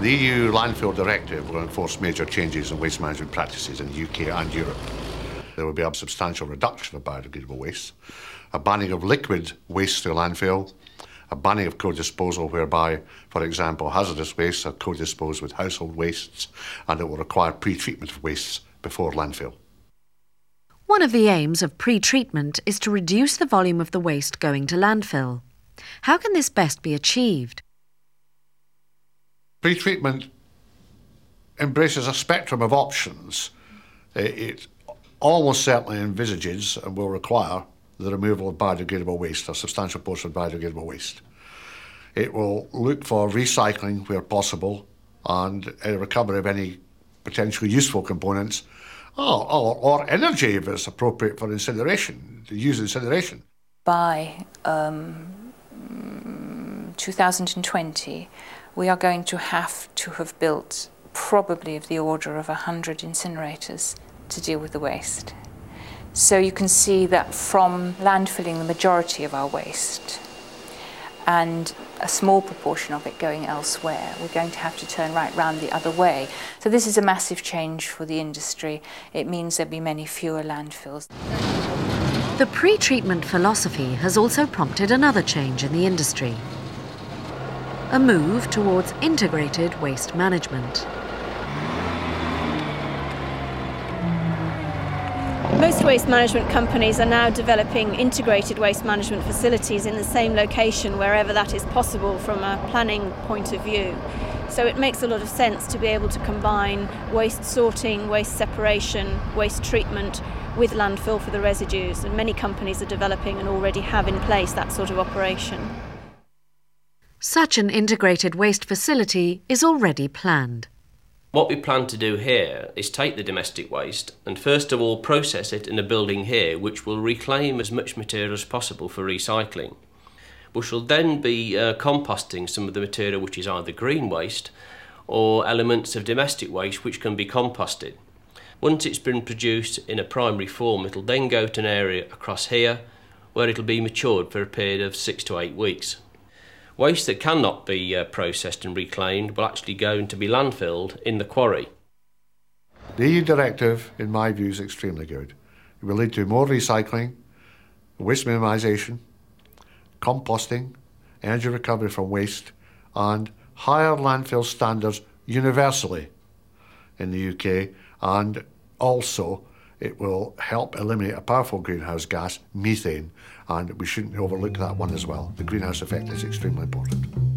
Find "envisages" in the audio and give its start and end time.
35.98-36.78